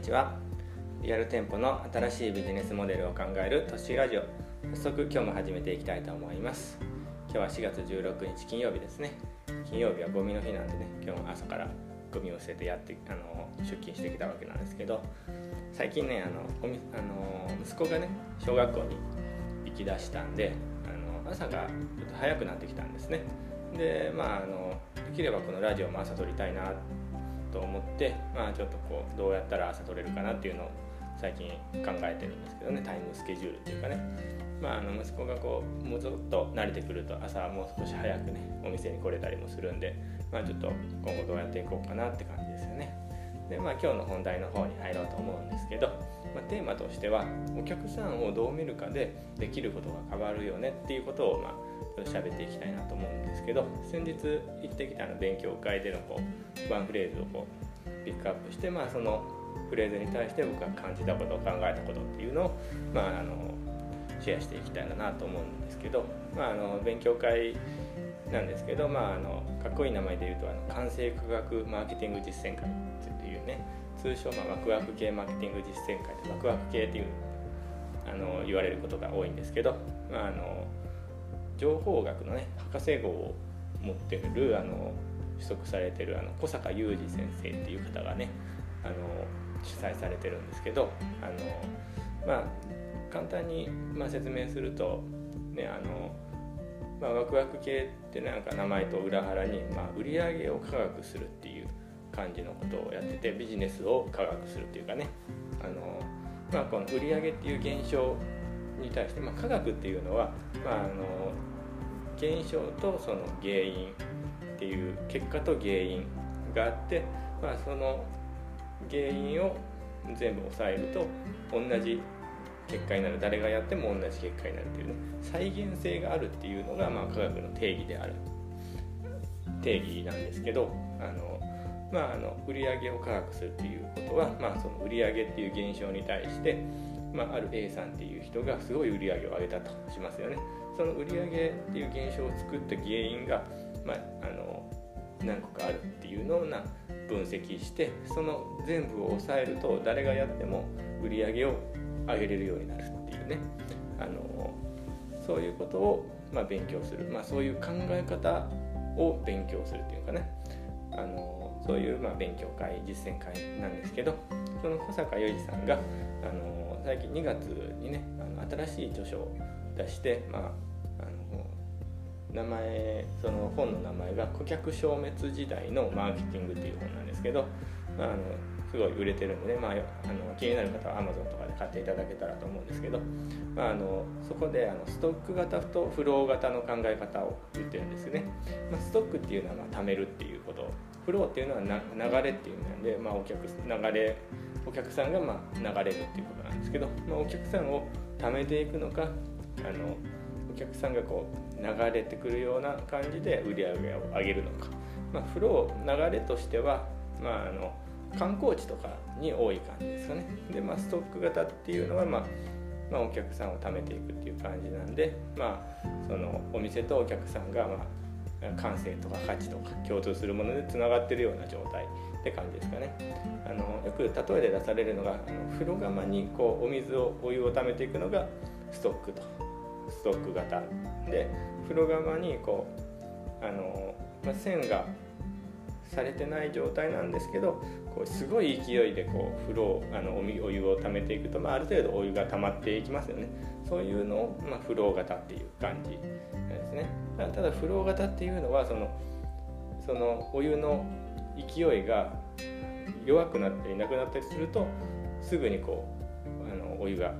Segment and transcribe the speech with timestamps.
[0.00, 0.32] にちは。
[1.02, 4.22] リアル店舗の新しいビジネスモデルを考える都市ラジオ。
[4.74, 6.78] 早速今日も始めていきたいと思います。
[7.28, 9.12] 今日は4月16日金曜日ですね。
[9.68, 10.86] 金曜日はゴミの日なんでね。
[11.02, 11.68] 今日も朝から
[12.10, 15.02] ゴミを捨ててやってあの出勤してきたわけなんですけど。
[15.74, 18.08] 最近ねあのゴミあの息子がね
[18.38, 18.96] 小学校に
[19.66, 20.54] 行きだしたんで
[20.86, 21.66] あの朝が
[21.98, 23.20] ちょっと早くなってきたんですね。
[23.76, 24.80] でまああの
[25.10, 26.72] できればこのラジオも朝撮りたいな
[27.50, 30.70] と思ってまあちょっとこうどうやったら朝取れるかなっていうのを
[31.18, 31.48] 最近
[31.84, 39.96] 考えてるんですけどねタイムスケジュールっていうかねまあ、あの息子がこうもうちょっと慣れてくると朝はもう少し早くねお店に来れたりもするんで、
[40.30, 40.70] まあ、ちょっと
[41.02, 42.94] 今後どうやっていこうかなって感じですよね。
[43.48, 45.88] でまあ今日の本題の方に入ろうと思うんですけど、
[46.34, 47.24] まあ、テーマとしては
[47.58, 51.70] お客さんをどう見るかでできることが変わるよねっていうことをまあ
[52.04, 54.14] 喋っていきたいなと思うんですけど先日
[54.62, 56.20] 行ってきたの勉強会でのこ
[56.68, 59.22] うワンフレーズをこうピックアップして、まあ、その
[59.68, 62.58] フレーズに対して僕が感じたこと考えたことっていうのを、
[62.94, 63.54] まあ、あの
[64.20, 66.04] シェアしていきたいなと思うんですけど、
[66.36, 67.56] まあ、あの勉強会
[68.32, 73.64] なんですけど、まあ、あのかっこいい名前で言うとあの完成科学マーケティング実践会っていうね
[74.00, 77.06] 通称、まあ、ワクワク系マーケティング実践会でワクワク系っていう
[78.06, 79.76] あの言われることが多いんですけど、
[80.10, 80.64] まあ、あの
[81.58, 83.34] 情報学のね博士号を
[83.82, 84.92] 持ってるあの
[85.38, 88.28] 取得されてるあの小坂雄二先生っていう方がね
[88.84, 88.94] あの
[89.62, 90.90] 主催されてるんですけど
[91.22, 91.26] あ
[92.26, 92.44] のまあ
[93.12, 95.02] 簡単に、まあ、説明すると
[95.52, 96.14] ねあの、
[97.00, 101.68] まあ、ワクワク系ってなんか名前と裏腹に、まあ、売り上げを科学するっていう
[102.14, 105.08] 感じのことをやっててビジネスを科学するっていうかね。
[105.62, 105.98] あの、
[106.52, 108.16] まあ、この売り上げっていう現象
[108.80, 110.32] に対して、まあ、科学っていうのは、
[110.64, 111.32] まあ、あの
[112.16, 113.92] 現象とその原因
[114.54, 116.06] っていう結果と原因
[116.54, 117.02] があって、
[117.42, 118.04] まあ、その
[118.90, 119.56] 原因を
[120.14, 121.06] 全部抑えると
[121.52, 122.00] 同じ
[122.70, 123.18] 結果になる。
[123.20, 124.94] 誰がやっても同じ結果になるっていうね。
[125.22, 128.14] 再現性があるっていうのが、まあ、科学の定義である。
[129.62, 131.40] 定義なんですけどあの、
[131.92, 136.62] まあ、あの売上を科学するっていうことは、まあ、その売上っていう現象に対して、
[137.12, 140.36] まあ、ある A さんっていう人がすごい売り上げを上げたとしますよね。
[140.76, 143.42] その売上っていう現象を作った原因が、
[143.84, 144.70] まあ、あの
[145.22, 146.64] 何個かあるっていうのをな
[147.08, 150.64] 分析してその全部を抑えると誰がやっても
[151.02, 151.54] 売り上げを
[152.14, 153.38] 上げれるようになるっていうね。
[153.98, 154.52] あの
[155.20, 158.48] そういうことを、まあ、勉強する、まあ、そういう考え方
[158.96, 160.30] を勉強するっていうかね。
[160.92, 164.16] あのそういう、まあ、勉強会実践会なんですけど
[164.60, 165.78] その小坂雄二さんが
[166.22, 167.44] あの最近2月
[167.80, 169.36] にねあの新しい著書を
[169.76, 171.46] 出して、まあ、あの
[172.32, 177.44] 名前その本の名前が「顧客消滅時代のマーケティング」っていう本なんですけど、
[177.96, 178.16] まあ、あの
[178.70, 183.00] すごい売れてるんで、まあ、あの気になる方は Amazon とかで買っていただけたらと思うんですけど、
[183.56, 188.24] まあ、あのそこであのストック型とフロー型の考え方を言ってるんですね、
[188.70, 190.70] まあ、ストックっていうのはまあ貯めるっていうこと。
[191.06, 194.16] フローっていうのはな流れっていう意味なんで、まあ、お客流れ
[194.66, 197.88] お客さんがまあ流れるっていうことなんですけど、まあ、お客さんを
[198.18, 199.06] 貯めていくのかあ
[199.76, 199.96] の
[200.52, 201.26] お客さんがこ
[201.58, 204.66] う流れてくるような感じで売り上げを上げるのか、
[205.12, 206.86] まあ、フロー流れとしては、
[207.22, 207.72] まあ、あの
[208.18, 208.88] 観光地とか
[209.20, 210.26] に多い感じですかね。
[210.52, 212.24] で、まあ、ストック型っていうのは、まあ
[212.90, 217.86] まあ、お客さんを貯めていくっていう感じなんで、まあ、そのお店とお客さんが、ま
[218.48, 222.94] あ、感性とか価値とか共通するものでつながってるような状態って感じですかね。
[223.46, 228.26] あのよく例えで出されるのがあの風呂釜にこうお水をお湯を貯めていくのが
[228.72, 229.22] ストックと
[229.88, 230.62] ストック型
[231.10, 231.28] で
[231.68, 232.66] 風呂釜にこ
[233.42, 233.94] うあの、
[234.24, 234.84] まあ、線が
[235.90, 237.62] されてない状態なんですけど
[237.94, 243.28] こうすごい勢いでこう風呂あのお湯を溜めていくと、まあ、ある程度お湯が溜まっていきますよね。
[243.68, 245.98] そういうのを、まあ、フロー型っていう感じで
[246.66, 246.86] すね。
[247.16, 248.90] ただフロー型っていうのはその
[249.84, 250.86] そのお湯の
[251.36, 252.14] 勢いが
[253.04, 254.66] 弱くなったりなくなったりすると
[255.20, 255.86] すぐにこ
[256.48, 257.12] うあのお湯が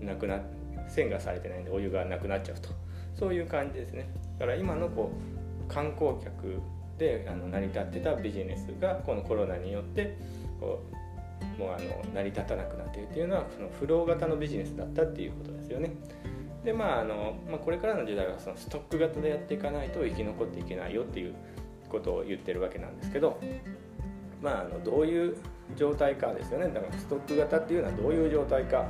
[0.00, 0.40] なくな
[0.88, 2.70] 線がされてないんでお湯がなくなっちゃうと。
[3.14, 4.08] そういう感じですね。
[4.38, 6.60] だから今のこう観光客
[6.98, 10.16] であの成り立ってたビジネスがこのコロナによって
[10.60, 15.92] こうもうあの成り立たなくなっているっていうのはそのフロー型のビジネスだったっていうことですよね。
[16.64, 21.34] でまああのまあ、これからの時代はそのストック型でやっていかないと生き残っていけないよっていう
[21.90, 23.38] ことを言ってるわけなんですけど、
[24.42, 25.36] まあ、あのどういう
[25.76, 28.86] 状態かですよねだからストック型っていうのはどういう状態か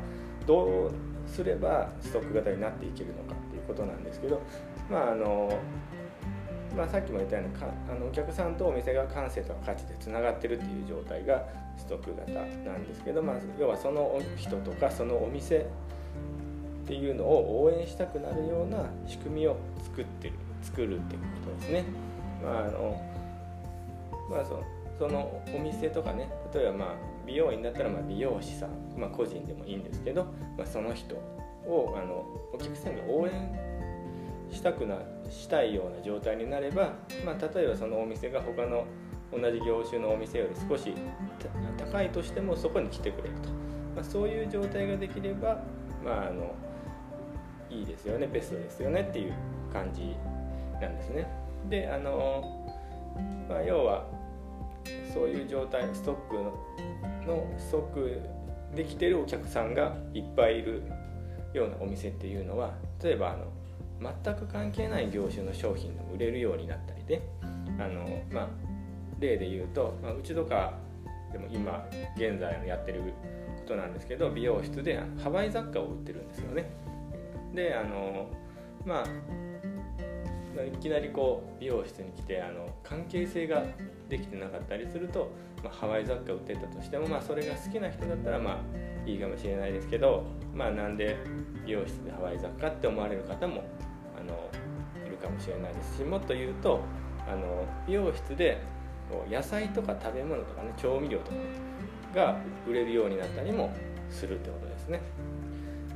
[0.46, 0.92] どう
[1.26, 4.40] すればストック型になっていけるのかっていうことなんですけど、
[4.88, 5.50] まあ、あの
[6.76, 21.84] まあ、さっきも言ったようにかあのお客さんとお店が感性とか価値でつながってるっていう状態がストック型なんですけど、まあ、要はその人とかそのお店っていうのを応援したくなるような仕組みを作ってる作るっていうことですね。
[22.42, 23.00] まああの
[24.30, 24.62] まあ、そ
[24.98, 26.88] そのお店とかね例えばまあ
[27.26, 30.24] 美容院だったらまあ美容師さん、まあ、個人でもいいんですけど、
[30.56, 31.14] まあ、その人
[31.66, 33.32] をあのお客さんが応援
[34.54, 34.98] したくな
[35.30, 38.86] したいような状態になれば、まあ、例えばそのお店が他の
[39.32, 40.94] 同じ業種のお店より少し
[41.76, 43.50] 高いとしてもそこに来てくれると、
[43.96, 45.62] まあ、そういう状態ができれば、
[46.04, 46.54] まあ、あの
[47.70, 49.32] いいですよねベストですよねっていう
[49.72, 50.16] 感じ
[50.80, 51.26] なんですね。
[51.68, 52.66] であの、
[53.48, 54.06] まあ、要は
[55.12, 56.36] そういう状態ストック
[57.26, 58.20] のストック
[58.74, 60.82] できてるお客さんがいっぱいいる
[61.52, 63.46] ようなお店っていうのは例えばあの
[64.24, 67.22] 全く関係ない業種の商品が売れるようになったりで
[67.78, 68.48] あの、まあ、
[69.18, 70.74] 例で言うと、まあ、うちとか
[71.32, 71.86] でも今
[72.16, 73.12] 現在のやってるこ
[73.66, 76.70] となんですけど美容室でハワイ雑貨を売ってるんですよね。
[77.54, 78.28] であの
[78.84, 79.04] まあ
[80.62, 83.64] いきなりこう美容室に来てあの関係性が
[84.08, 85.32] できてなかったりすると、
[85.64, 88.62] まあ、ハワイ雑貨売ってたとしても、まあ、それが好きな人だったらま
[89.06, 90.24] あいいかもしれないですけど、
[90.54, 91.16] まあ、なんで
[91.66, 93.64] 美容室でハワイ雑貨って思われる方も
[94.24, 94.50] の
[95.06, 96.80] いるかもしれないですしもっと言うと
[97.26, 98.62] あの美容室で
[99.30, 101.36] 野菜とか食べ物とかね調味料とか
[102.14, 103.72] が売れるようになったりも
[104.10, 105.00] するってことですね。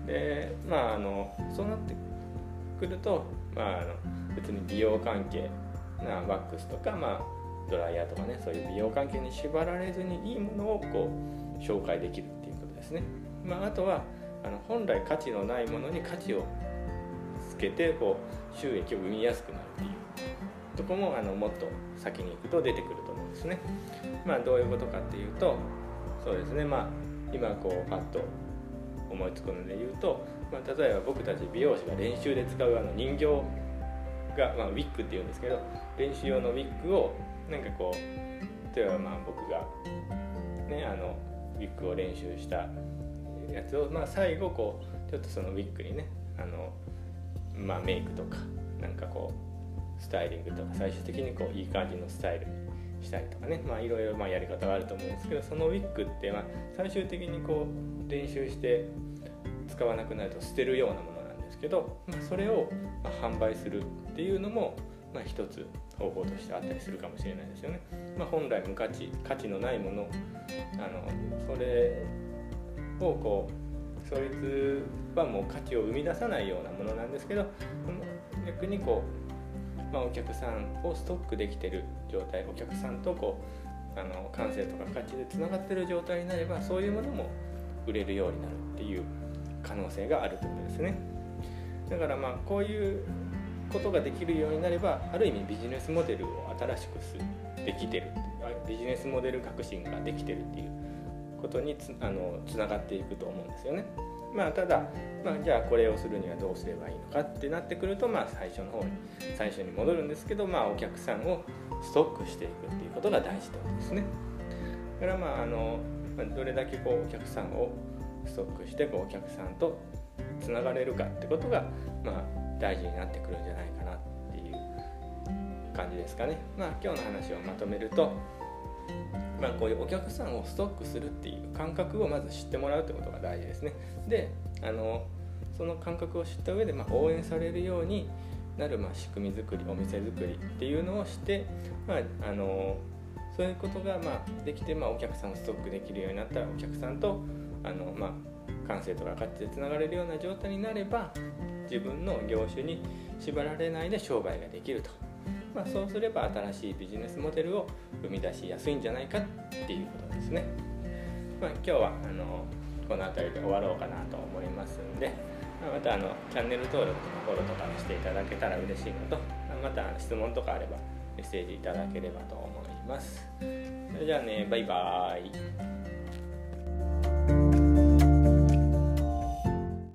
[0.07, 1.95] でまああのそうなって
[2.79, 3.95] くると、まあ、あの
[4.35, 5.51] 別に美容関係
[6.03, 11.11] なワックスとか、まあ、ドライヤーとかねそういう美容関係に縛られずにいいものをこ
[11.61, 13.03] う紹介できるっていうことですね。
[13.45, 14.03] まあ、あとは
[14.45, 16.47] あの本来価値のないものに価値を
[17.58, 18.16] けてこ
[18.55, 21.66] う収益を生みやすくなるっていうとこもあのもっと
[21.96, 23.58] 先に行くと出てくると思うんですね。
[24.25, 25.56] まあ、どういうことかっていうと
[26.25, 26.88] そうですねまあ
[27.32, 28.22] 今こうパッと
[29.10, 33.26] 思いつくので言うと、まあ、例えば僕たち美容師が練習で使うあの人形
[34.37, 35.60] が、まあ、ウィッグっていうんですけど
[35.96, 37.14] 練習用のウィッグを
[37.50, 39.66] なんかこう例えばまあ僕が
[40.69, 41.16] ねあの
[41.56, 42.69] ウィッグを練習した
[43.52, 46.06] やつを、まあ、最後こうちょっとそのウィッグにね
[46.38, 46.72] あの、
[47.58, 48.38] まあ、メイクとか
[48.81, 49.32] なんかこ
[49.99, 56.44] うスタイリングとか最終的にこういい感じのスタイルにしたりとかねまあいろいろまあやり方があると思うんですけどそのウィッグってまあ
[56.76, 58.88] 最終的にこう練習して
[59.69, 62.70] 使わなくなると捨てるようなものなんですけど、まあ、それを
[63.02, 63.84] ま販売するっ
[64.14, 64.76] ていうのも
[65.12, 65.66] まあ一つ
[65.99, 67.81] 方法としてあったりするかもしれないですよね。
[68.16, 70.08] まあ、本来無価値価値のないもの
[70.75, 72.05] あのそれ
[73.00, 73.68] をこう
[74.08, 74.82] そいつ
[75.14, 77.46] はもう価値を生み出さないようなものなんですけど
[78.46, 79.02] 逆にこ
[79.90, 83.38] う、まあ、お客さんをストックできてる状態お客さんとこ
[83.96, 87.26] うあの感性とか価値でつながってる状態になればそういうものも
[87.87, 89.02] 売れるようになるっていう
[89.62, 90.94] 可能性があるということですね。
[91.90, 93.05] だからまあこういう
[93.72, 98.06] ことができるようになればある意味ビジネスモデルを新しくできてる。
[98.66, 100.88] ビジネスモデル革新ができてるっていう
[101.40, 103.85] ことにつあのつながっていくと思うんですよね。
[104.35, 104.82] まあ、ただ、
[105.25, 108.90] まあ、じゃあこれをするにはどうすればいいのかってなってくると、まあ、最初の方に
[109.37, 111.43] 最初に戻るんですけど、まあ、お客さんを
[111.82, 114.05] ストックしていくっていうことが大事ってことですね。
[115.01, 115.79] だからまああの
[116.34, 117.70] どれだけこうお客さんを
[118.27, 119.79] ストックしてこうお客さんと
[120.41, 121.65] つながれるかってことが、
[122.05, 123.98] まあ、大事になってくるんじゃないかなっ
[124.32, 126.39] ていう感じですかね。
[126.56, 128.13] まあ、今日の話をまとめると
[129.41, 133.73] まあ、こういうお客さんをストックするっていう感覚をまず知ってもらうってことが大事ですね。
[134.09, 135.07] であの
[135.57, 138.09] その感覚を知った上で、まあ、応援されるように
[138.57, 141.47] なる、まあ、仕組み作りお店作りっていうのをして、
[141.87, 142.77] まあ、あの
[143.37, 147.21] そういうことが、まあ、できて、まあ、お客さんをストックできるようになったらお客さんと
[147.63, 151.13] あの、まあ、感性とか価値でつながれるような状態になれば
[151.71, 152.83] 自分の業種に
[153.21, 155.07] 縛られないで商売ができると。
[155.58, 157.67] まあ、そうすれば新しいビジネスモデルを
[158.00, 159.22] 生み出しやすいんじゃないかっ
[159.67, 160.44] ていうことですね。
[161.41, 162.44] まあ、今日はあの
[162.88, 165.08] この辺りで終わろうかなと思いますんで、
[165.60, 169.19] まあ、またあのチャンネル登録とかフォローとかしていただけたら嬉しいのと
[169.60, 170.77] また質問とかあれば
[171.17, 173.27] メッセージいただければと思います。
[173.41, 173.44] そ
[173.98, 175.68] れじゃあねバイバーイ。